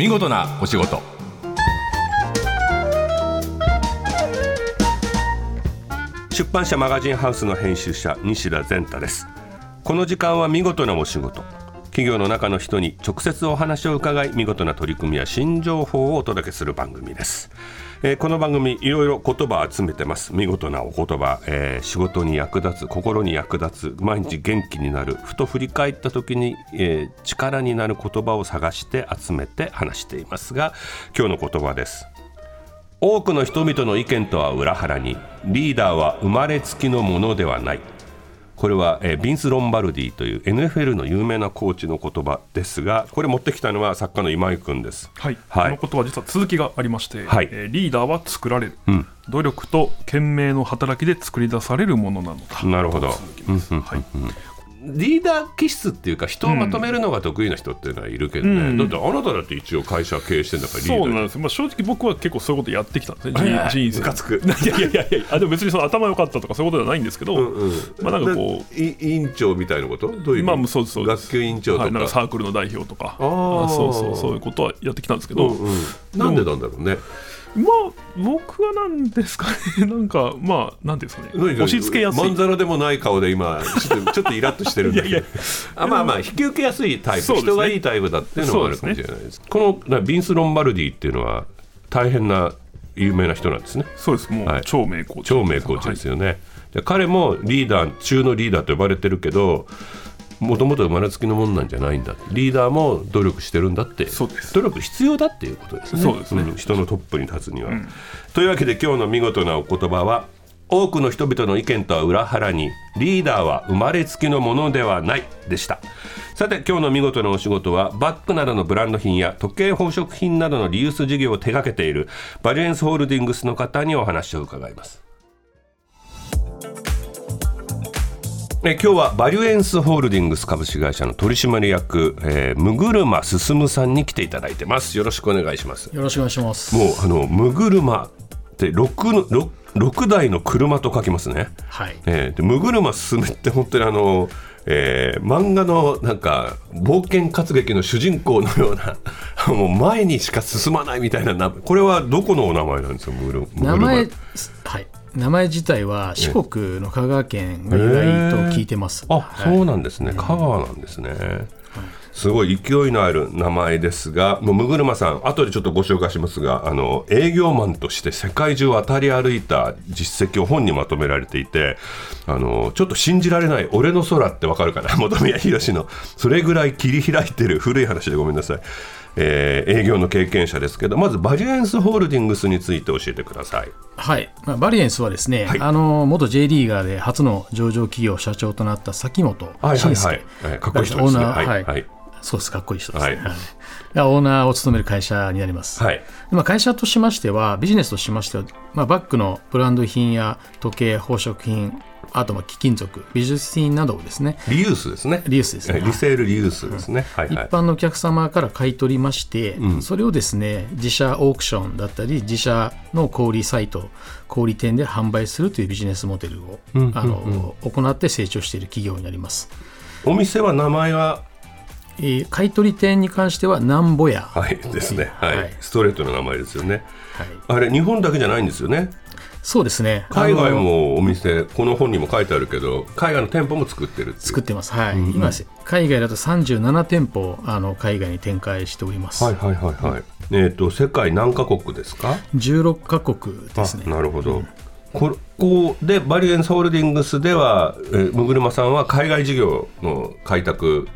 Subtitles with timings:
[0.00, 1.02] 見事なお仕事。
[6.30, 9.26] 出版社マガジンハウスの編集者西田善太です。
[9.84, 11.44] この時間は見事なお仕事。
[12.00, 17.50] 企業の中の人に直接お話を伺い見事な取り組みや新情報をお届けする番組です、
[18.02, 20.34] えーこの番組いろいろ言葉を集めてます。
[20.34, 25.16] 見事なお言葉、えー仕事に役立つ心に役立つ毎日元気になる。
[25.24, 30.72] ふと振り返った時に、えー力になる言葉を探して集めて話していますが
[31.14, 32.06] 今日の言葉です。
[33.02, 37.80] 多くの人々の意見とは裏腹にリーダーは生まれつきのものではない。
[38.60, 45.10] これは、えービンス・ロンバルディという NFL の有名なコーチの言葉ですがこれ持ってきたのは作家の今井君です。
[45.14, 45.78] はい、はい。
[45.78, 47.48] この言葉実は続きがありまして、はい。
[47.50, 49.06] えーリーダーは作られる、ん。
[49.30, 52.62] 努力と懸命の働きで作り出されるものなのだ。
[52.66, 53.12] なるほど。
[53.12, 53.72] 続きです。
[53.72, 54.04] はい
[54.82, 58.76] リーダー気質っていうか人をまとめるのが得意な人っていうのはいるけどね、うん。
[58.78, 60.98] だってあなただって一応会社経営してんだからリーダー。
[60.98, 61.34] そうなんです。
[61.34, 64.42] よ、まあ、正直僕は結構そういうことやってきたんですね、ええ人人生ムカつく。
[64.44, 70.08] いやいやいやいやあでも別にその頭良かったとかそういうことではないんですけど、うんまあなんかこう委員長みたいなこと？
[70.08, 73.16] どういうまあそうそう学級委員長とか、はい、なんかサークルの代表とか。
[73.18, 75.74] あそうそうそういうことはやってきたんですけど、うんうん、
[76.16, 76.96] なんでなんだろうね
[77.54, 79.46] まあ僕はなんですか
[79.78, 79.86] ね。
[79.86, 81.30] なんかまあなんですかね。
[81.34, 82.22] 何押し付けやすい。
[82.22, 85.08] まんざらでもない顔で今ちょっと ちょっとイラッとしてるんだけど。
[85.08, 85.28] いやいや。
[85.76, 87.40] あまあまあ引き受けやすいタイプ、ね。
[87.40, 89.42] 人がいいタイプだっていうのもあるかもしれないです。
[89.48, 91.44] このなビンス・ロンバルディっていうのは
[91.88, 92.52] 大変な
[92.94, 93.84] 有名な人なんですね。
[93.96, 94.32] そうです。
[94.32, 94.62] もう、はい。
[94.64, 96.40] 超名コーチ超名コーチですよね、
[96.72, 99.66] で彼もリーダー中のリーダーと呼ばれてるけど
[100.40, 104.08] もともと生まれつきのものなんじゃないんだリーダーも努力してるんだって。
[104.08, 104.54] そうです。
[104.54, 106.02] 努力必要だっていうことですね。
[106.02, 106.42] そうですね。
[106.42, 106.56] ん。
[106.56, 107.70] 人のトップに立つには、
[108.32, 110.26] というわけで今日の見事なお言葉は
[110.68, 115.80] 多くの人々の意見とは裏腹にリーダーは生まれつきのものではないでした。
[116.34, 122.08] さて今日の見事なお仕事はバッグなどのブランド品や時計宝飾品などのリユース事業を手掛けている
[122.42, 125.09] バリエンスホールディングスの方にお話を伺います
[128.62, 136.76] え今日はバリュエンスホールディングス株式会社の取締役、えー、む車進さんに来ていただいてますよろしくお願いしますよろしくお願いします。
[136.76, 138.10] もうあのむ車っ
[138.58, 141.96] て6の 6, 6台の車と書きますね、はい。
[142.04, 144.28] えー、でむ車進って本当にあの
[144.66, 148.98] えー漫画のなんか冒険活劇の主人公のような
[149.54, 153.12] もう前にしか進まないみたいななこれはどこのお名前なんですか
[153.56, 154.02] 名前、は
[154.80, 154.86] い。
[155.14, 159.06] 名前自体は四国の香川県が由来と聞いてます。
[159.08, 160.12] あ、はいそうなんですね。
[160.12, 161.10] 香川なんですね。
[162.12, 171.76] すごい勢いのある名前ですが、もうむぐるまさん、後でちょっとご紹介しますが、あの営業マンとして世界中渡り歩いた実績を本にまとめられていて、
[172.26, 178.60] あのちょっと信じられない俺の空ってわかるかな、 本宮宏のそれぐらい切り開いてる古い話でごめんなさい。
[179.16, 183.68] えー営業の経験者ですけど、まずバリエンスホールディングスについて教えてください。
[183.96, 184.32] はい。
[184.44, 190.22] まあ、バリエンスはですね、はいあの、元 J リーガーで初の上場企業社長となった崎本はいはい慎介はい。
[190.44, 191.24] えーかっこいい人ですね。
[191.24, 191.86] オーナーはいはいはい
[192.22, 193.16] そうです、かっこいい人ですね。
[193.16, 193.36] はい
[193.96, 195.82] オーナーを務める会社になります。
[195.82, 196.00] はい。
[196.30, 201.82] まあ、会社としましては、ビジネスとしましては、まあ、バッグのブランド品や時計、宝飾品、
[202.12, 205.22] あとまあ貴金属、美術品などをですね、リユースですね。
[205.26, 207.04] リユースですねえリセールリユースですね。
[207.14, 207.48] はい一はい。
[207.48, 213.88] 般のお客様から買い取りまして、それをですね自社オークションだったり自社の小売サイト
[214.28, 216.58] 小売店で販売するというビジネスモデルを、
[216.94, 219.48] あの行って成長している企業になります、
[220.04, 221.22] お店は名前は、
[222.02, 225.36] えー買い取り店に関してはなんぼや、はいですね、はい。
[225.36, 225.56] はい。
[225.60, 226.84] ストレートの名前ですよね。
[227.12, 227.28] はい。
[227.48, 228.90] あれ、日本だけじゃないんですよね。
[229.42, 230.06] そうですね。
[230.10, 234.98] 海外もお店、この本にも書いてあるけど、海外の店舗も作ってるって作ってます、はい。
[234.98, 235.30] 今
[235.64, 240.02] 海外だと37店舗あの海外に展開しております、はいはいはいはい。
[240.32, 243.84] えっ、と、世界何カ国ですか？16カ国ですね。
[243.86, 244.42] あなるほど。
[244.92, 250.88] ここでバリエンスホールディングスでは、えー、むぐるまさんは海外事業の開拓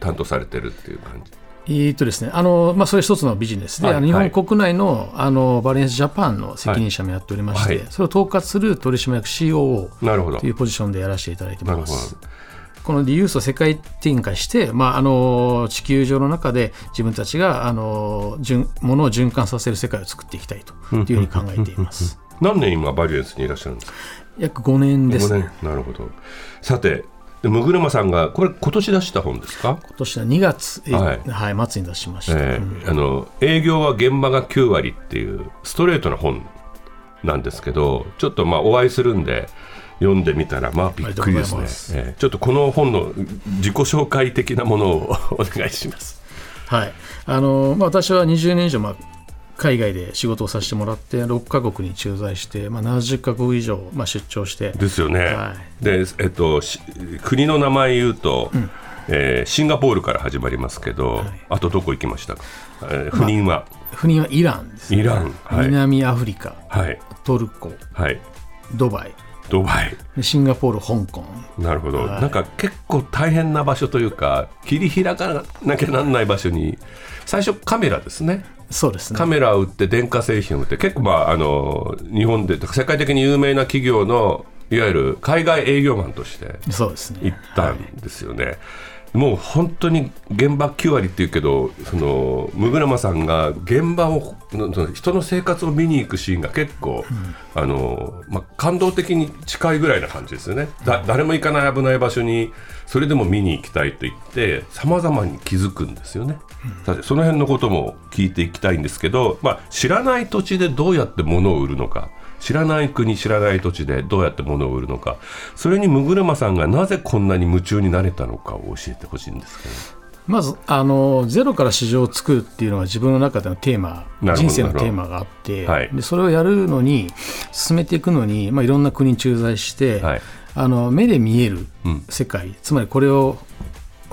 [0.00, 1.32] 担当されてるっていう感じ。
[1.68, 11.64] えーとですね、あのまあ、それ一つのビジネスで、はいあの日はい本国内のあのバレンスジャパンの責任者もやっておりまして、はいはいそれを統括する取締役 COO なるほどというポジションでやらせていただいて。
[11.64, 12.16] ます。
[12.84, 22.16] このリユースを世界展開して、まあ、あの地球上の中で自分たちがあの循物を循環させる世界を作っていきたいというふうに考えています。
[22.40, 23.98] 何年今バリエンスにいらっしゃるんですか？
[24.38, 25.50] 約5年です5ね。
[25.62, 26.08] 年なるほど
[26.62, 27.04] さて
[27.46, 31.30] でむぐるまさんがこれ今年出した本ですか、今年は2月、えはい。
[31.30, 32.32] はい末に出しました。
[32.36, 36.44] えーあの営業は現場が9割っていうストレートな本
[37.22, 39.48] なんですけどちょっとまあお会いするんで
[40.00, 41.68] 読んでみたらまあびっくりですね。
[41.68, 41.92] す。
[41.96, 43.12] えーちょっとこの本の
[43.58, 46.20] 自己紹介的なものをお願いします。
[46.66, 46.92] はい。
[47.26, 48.96] あのまあ、私は20年以上、まあ、
[49.56, 54.72] 海外で仕事をさせてもらって6カ国に駐在して、まあ、70カ国以上、まあ、出張して。
[54.72, 56.60] ですよね、はい、でえっと、
[57.22, 58.70] 国の名前言うと、うん、
[59.08, 62.36] えー、シンガポールから始まりますけど、はい、あとどこ行きました？
[62.36, 62.42] か、
[62.82, 68.20] えー、不妊は、まあ、不妊はイランです、ね、イラン、はい、南アフリカ、はい、トルコ、はい、
[68.74, 69.14] ドバイ。
[69.48, 70.22] ドバイ。
[70.22, 71.24] シンガポール、香港。
[71.56, 76.76] なるほど、はい、なんか結構大変な場所というか切り開かなきゃなんない場所に
[77.24, 79.18] 最初カメラですねそうですね。
[79.18, 86.58] カメラを売って電化製品を売って結構まああの日本で世界的に有名な企業のいわゆる海外営業マンとして
[87.22, 88.58] 行ったんですよね。
[89.16, 94.34] もう本当に現場9割っていうけどその六車さんが現場を
[94.92, 102.52] 人の生活を見に行くシーンが結構、うん、あのまあ、感動的に近いぐらいな感じですよね、だ誰も行かない危ない場所に
[102.86, 106.38] それでも見に行きたいと言ってさまざまに気づくんですよね、
[106.86, 112.10] うん、その辺のことも聞いていきたいんですけど、まあ、知らない土地でどうやって物を売るのか
[112.40, 115.16] 知らない国知らない土地でどうやって物を売るのか。
[115.54, 119.74] それに六車さんがなぜこんなに夢中になれたのかを教えてほしいんですけど、
[120.26, 127.08] まずあのゼロから市場を作るっていうのは自分の中でのテーマ人生のテーマがあって、はい、でそれをやるのに
[127.52, 130.22] 進めていくのに、まあ、いろんな国に駐在して、はい、
[130.54, 131.66] あの目で見える
[132.08, 133.38] 世界、うん、つまりこれを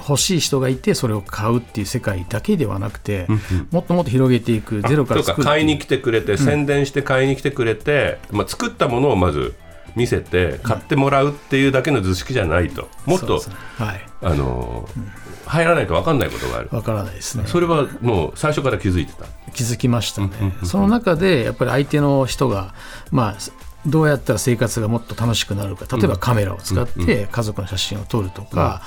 [0.08, 9.56] 欲しい人がいてそれを買うっていう世界だけではなくて、うんうん、もっともっと広げていくゼロから作る買いに来てくれて、宣伝して買いに来てくれて、まあ、作ったものをまず
[9.96, 13.44] 見せて買ってもらうっていうだけの図式じゃないと、もっと、ね、
[13.78, 15.12] はい、あの、うん、
[15.46, 16.70] 入らないと分かんないことがある。
[16.70, 17.46] 分からないですね。
[17.46, 19.26] それはもう最初から気づいてた？
[19.54, 20.30] 気づきましたね、
[20.64, 22.74] その中でやっぱり相手の人が
[23.12, 23.38] まあ
[23.86, 25.86] どうやったら生活がもっと楽しくなるか。
[25.96, 28.82] 例えばカメラを使って家族の写真を撮るとか、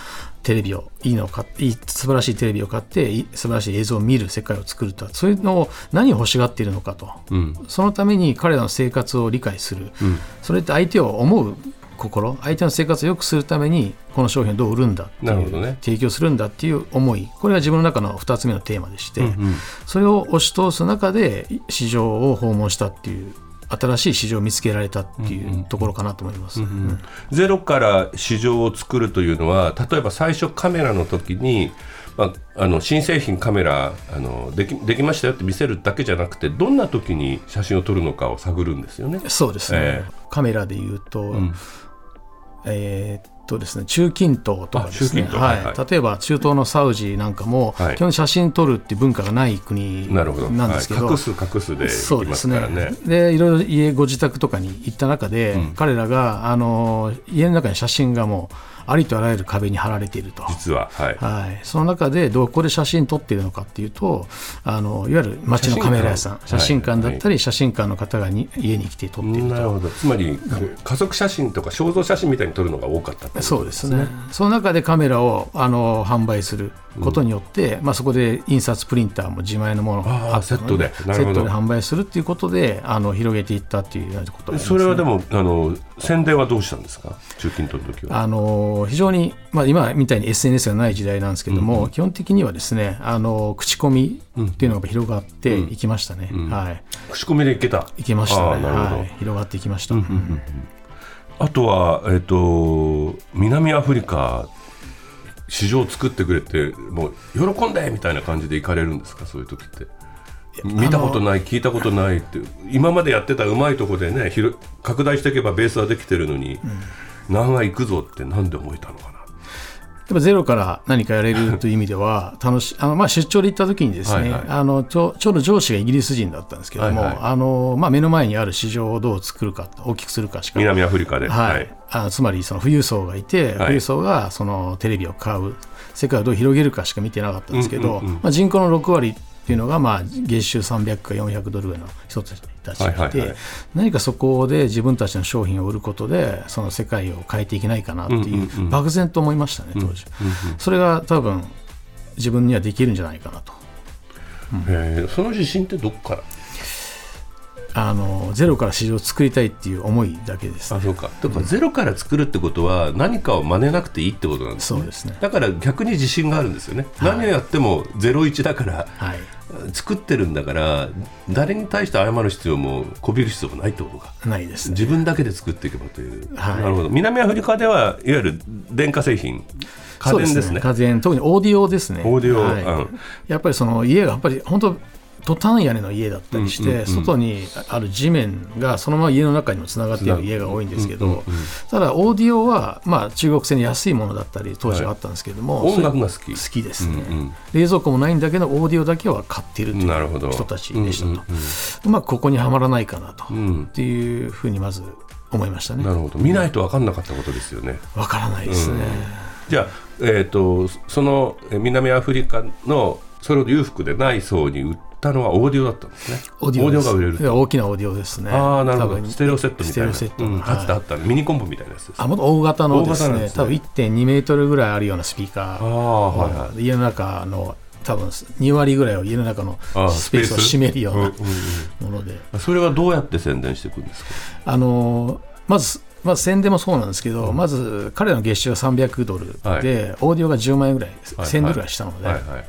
[0.46, 11.56] テレビをいいのを買いい素晴らしいテレビを買って素晴らしい映像を見る世界を作るとそういうのを何を欲しがっているのかと、うん、そのために彼らの生活を理解する、うん、それって相手を思う
[11.96, 17.28] 心相手の生活を良くするためにこの商品をどう売るんだっていう、ね、提供するんだっていう思い。
[17.40, 19.54] これが自分の中の2つ目のテーマでして、うんうん、
[19.84, 23.34] それを押し通す中で市場を訪問したっていう
[23.68, 31.72] 新しい市場を見つけられたっていうところかなと思います、うんうんうん、ゼロから市場を作るというのは例えば最初カメラの時に、
[32.16, 39.20] まあ、あの新製品カメラあのできできましたよって見せるだけじゃなくてどんな時に写真を撮るのかを探るんですよね。
[39.28, 41.54] そうですね、えー、カメラでいうと、うん、
[42.64, 52.60] えーとですね、中近東とかですね、はい、はい、例えば中東のサウジなんかも、はい、基本写真撮るっていう文化がない国なんですけど、ど隠す隠すで、そうですね。
[53.06, 58.54] でいろいろ家ご自宅とかに行った中で、うん、彼らがあの家の中に写真がもう
[58.86, 60.44] ありとあらゆる壁に貼られていると。
[60.48, 64.26] 実は、はい、はい、その中でどこで写真撮っているのかっていうと
[64.64, 66.40] あのいわゆる街のカメラ屋さん。
[66.46, 69.54] 写真館だったり、写真館の方がに家に来て撮っていると。
[69.54, 69.88] なるほど。
[69.88, 70.38] つまり、
[70.84, 74.06] 家族写真とか肖像写真みたいに撮るのが多かった、ね、そうですね。
[74.30, 80.92] その中でカメラをあの販売することによって、うん、まあ、そこで印刷プリンターも自前のものをセットで。
[80.94, 87.16] セットで販売するっていうことであの広げていったっていうようなこと、ね、それはでもあの宣伝はどうしたんですか？
[87.38, 88.22] 中近東の時は。
[88.22, 97.88] あの非常に、まあ、今みたいに SNS がない時代なんですけども、うん、基本的にはですねあの口コミっていうのが広がっていきましたね、うん、はい、口コミでいけた。
[97.96, 98.64] いけましたね。
[98.64, 99.94] はい、広がっていきました、
[101.38, 104.48] あとは、えーと南アフリカ
[105.48, 109.26] 市場を作ってくれてもう喜んでみたいな感じで行かれるんですか？
[109.26, 109.86] そういう時って。
[110.64, 114.32] 見たことない聞いたことないって今までやってたうまいとこでね
[114.82, 116.60] 拡大していけばベースはできてるのに、うん、
[117.34, 119.15] 何が行くぞってなんで思えたのかな？
[120.08, 130.60] やっぱゼロから何かやれるという意味では 楽しあの、まあ、出張で行った時にですね、はいはい、あのちょちょうど上司がイギリス人だったんですけども、はいはい、あのまあ、目の前にある市場をどう作るか大きくするかしか。
[130.60, 135.54] 南アフリカで、はい、はい、あつまりその富裕層がいて、富裕層がそのテレビを買う。
[135.96, 139.14] 世界をどう広げるかしか見てなかったんですけど、うんうんうん、まあ、人口の6割
[139.46, 143.36] っていうのが、まあ、月収300か400ドルぐらいの人たちたちがいて、はいはいはい、
[143.76, 150.52] 何かそこで自分たちの商品を売ることでその世界を変えていけないかなっていう、漠然と思いましたね当時、うんうん。
[150.52, 151.44] うん、それが多分
[152.16, 153.52] 自分にはできるんじゃないかなと、
[154.52, 156.22] うん、えその自信ってどこから？
[157.78, 161.10] あのゼロから市場を作りたいっていう思いだけです、ね、あそうか。
[161.22, 164.80] だからゼロから作るってことは何かを真似なくていいってことなんですね。
[164.80, 165.14] そうですね。
[165.20, 169.18] だから逆に自信があるんですよね、はい、何をやってもゼロ一だから、はい、
[169.74, 170.88] 作ってるんだから
[171.28, 174.14] 誰に対して謝る必要もこびる必要もないってことか。
[174.24, 176.88] ないです、ね、自分だけで作っていけばという、はい、なるほど。
[176.88, 178.40] 南アフリカではいわゆる
[178.70, 179.44] 電化製品。
[179.98, 180.60] 家電ですね。
[180.60, 182.00] 家電特にオーディオですね。
[182.06, 182.62] オーディオ、はい。
[182.62, 184.76] うん、やっぱりその家がやっぱり本当
[185.26, 191.24] トタン屋根の家だったりして、うんうんうん、外にある地面がそのまま家の中にもつながっている家が多いんですけど、うんうんうん、
[191.68, 196.32] ただオーディオは、まあ、中国製に安いものだったり当時はあったんですけれども、はい、音楽が好き。
[196.32, 201.40] 好きですね、うんうん、冷蔵庫もないんだけどオーディオだけは買っているという人たちでしたと、うんうんうん、
[201.86, 204.82] うまくここにはまらないかなと、うん、っていうふうにまず
[205.32, 205.82] 思いましたね。
[205.82, 206.20] なるほど。
[206.20, 207.80] 見ないと分かんなかったことですよね。
[207.94, 208.84] 分からないですね、
[209.48, 209.66] じゃあ、
[210.00, 216.18] えーと、その南アフリカのそれを裕福でない層に売ったのはオーディオだったんですね。
[216.40, 217.34] オーディオが売れる。
[217.34, 218.30] 大きなオーディオですね。
[218.30, 219.04] ああ、なるほど。
[219.06, 219.92] ステレオセットみたいな。
[219.92, 220.24] ステレオセット。
[220.24, 220.96] うん、あったあった。
[220.96, 222.02] ミニコンポみたいなやつです。
[222.02, 223.30] あ、もっと大型のですね。
[223.34, 225.44] 多分1.2メートルぐらいあるようなスピーカー。
[225.44, 226.62] ああ、はいはい。
[226.62, 229.58] 家の中の多分2割ぐらいを家の中の
[229.90, 231.12] スペースを占めるような
[231.80, 234.10] もので、それはどうやって宣伝していくんですか？
[234.44, 242.44] あのまずまあ、宣伝もそうなんですけど、うん、まず彼の月収が300ドルで、はい、オーディオが10万円ぐらい、1000ドルぐらいしたので、はいはい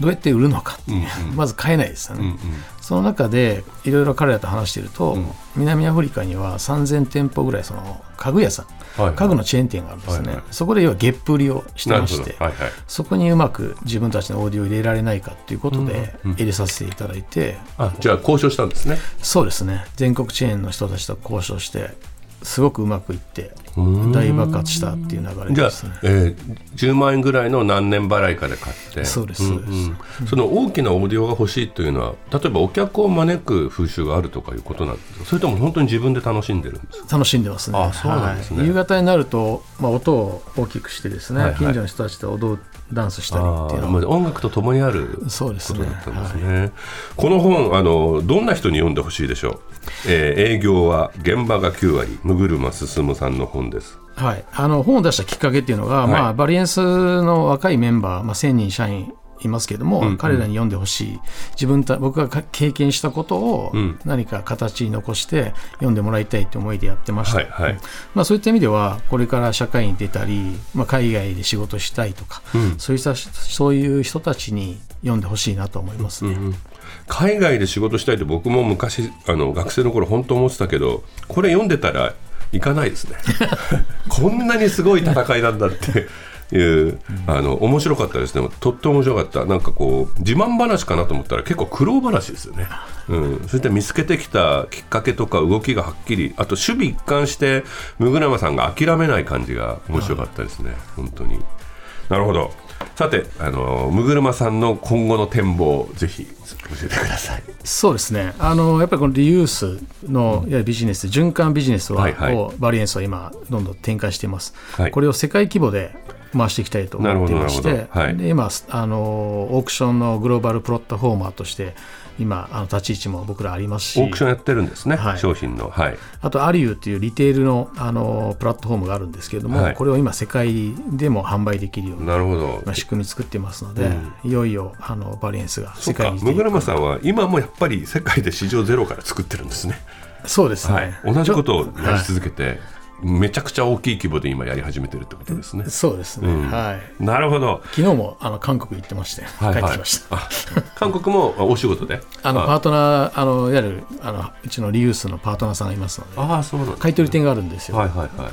[0.00, 2.38] どうやって売るのかっていう、うんうん、まず買えないですよね、うんうん、
[2.80, 8.72] その中でいろいろ彼らと話していると、うん、南アフリカには3000店舗ぐらいその家具屋さん、は
[9.04, 18.98] いはい、家具のチェーン店があるんですね、はいはい、そこで要はゲップ売りをしてまして、はいはい、そこにうまく自分たちのオーディオを入れられないかということで入れさせていただいて、うんうん、あじゃあ交渉したんですね。
[19.22, 19.84] そうですね。
[19.96, 21.90] 全国チェーンの人たちと交渉して
[22.44, 23.52] すごくうまくいって
[24.12, 25.92] 大爆発したっていう流れですね。
[26.02, 29.04] じゃあ、えー、10万円ぐらいの何年払いかで買って。
[29.04, 29.96] そうです、うんうん、
[30.28, 35.24] その大きなオーディオが欲しいというのは例えばお客を招く風習があるとかいうことなんですか？
[35.24, 37.78] それとも本当に自分で楽しんでるんです楽しんでますね。
[37.78, 41.48] あそうなんですね、はい、夕方になると、まあ、音を大きくしてですね、はい。
[41.50, 42.58] はい、近所の人たちと踊
[42.92, 44.08] ダンスしたりっていうの。
[44.08, 46.72] 音楽とともにあることだったんですね、ねはい、
[47.16, 49.60] この本あのどんな人に読んでほしいでしょう、
[50.06, 53.98] えー、営業は現場が9割六車進さんの本です。
[54.16, 59.12] はい、あの本を出したきっかけっていうのが、はい、まあ、バリエンスの若いメンバー、まあ、1000人社員
[59.42, 61.20] いますけども、うんうん、彼らに読んでほしい。
[61.52, 63.72] 自分た僕が経験したことを
[64.04, 67.78] 何か形に残して読んでもらいたいという思いでやってました、はいはい、
[68.14, 76.32] まあ、そういった意味ではこれから社会に出たり、まあ、海外で仕事したいとか、うん、そういったそういう人たちに読んでほしいなと思いますね。
[76.32, 76.54] うんうん。
[77.06, 82.14] 海外で仕事したいと僕も昔あの学生の頃本当思ってたけどこれ読んでたら
[82.52, 83.16] 行かないですね。
[84.08, 86.06] こんなにすごい戦いなんだって
[86.56, 88.48] いう、あの面白かったですね。
[88.60, 89.44] とっても面白かった。
[89.44, 92.68] なんかこう自慢話かなと思ったら結構苦労話ですよね、
[93.08, 97.64] うん、そして見つけてきたきっかけとか動きがはっきりあと守備一貫して
[97.98, 101.40] ムラマさんが諦めない感じが面白かったですね、本当に。
[102.08, 102.52] なるほど
[102.96, 106.30] さてあのムグルマさんの今後の展望ぜひ教
[106.84, 107.42] えてください。
[107.64, 108.34] そうですね。
[108.38, 115.96] あのやっぱりこのリユースのやビジネス循環ビジネスは、はいはい、をバリエンスは今どんどん展開しています、はい、これを世界規模で
[116.36, 121.74] 回していきたいと思っていまして、はい、で今あのオークションのグローバルプロットフォーマーとして
[122.18, 124.00] 今あの立ち位置も僕らありますし。
[124.00, 133.86] オークションやってるんですね、はい、商品の、はい、あとアリューっていうリテールのあのプラットフォームがあるんですけれども、はい、これを今世界でも販売できるようなるほど、まあ、仕組み作ってますので、
[134.22, 139.74] うん、いよいよあのバリエンスが世界にムグラマさんは今もやっぱり世界で市場ゼロから作ってるんですね。
[140.26, 142.58] そうですね、同じことをやり続けて、
[143.02, 145.64] めちゃくちゃ大きい規模で今やり始めてるってことですね。
[145.68, 146.28] そうですね。
[146.28, 147.04] うん、はい。
[147.04, 147.60] なるほど。
[147.72, 150.16] 昨日もあの韓国行ってまして、はいはい、帰ってきました。
[150.74, 152.00] 韓国もお仕事で？
[152.22, 157.76] あのパートナーあのいわゆるあのうちのリユースのパートナーさんがいますので、あそうなん、ね、買取店があるんですよ。
[157.76, 158.08] はいはいはい。
[158.18, 158.32] はい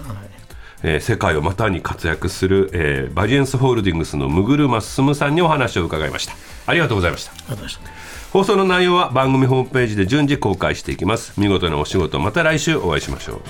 [0.83, 6.33] えー、世界を股に活躍する、えー、バリエンスホールディングスのムグルマ進さんにお話を伺いました
[6.65, 7.33] ありがとうございました
[8.33, 13.41] 放送の内容は番組ホームページで順次公開していきます見事なお仕事また来週お会いしましょう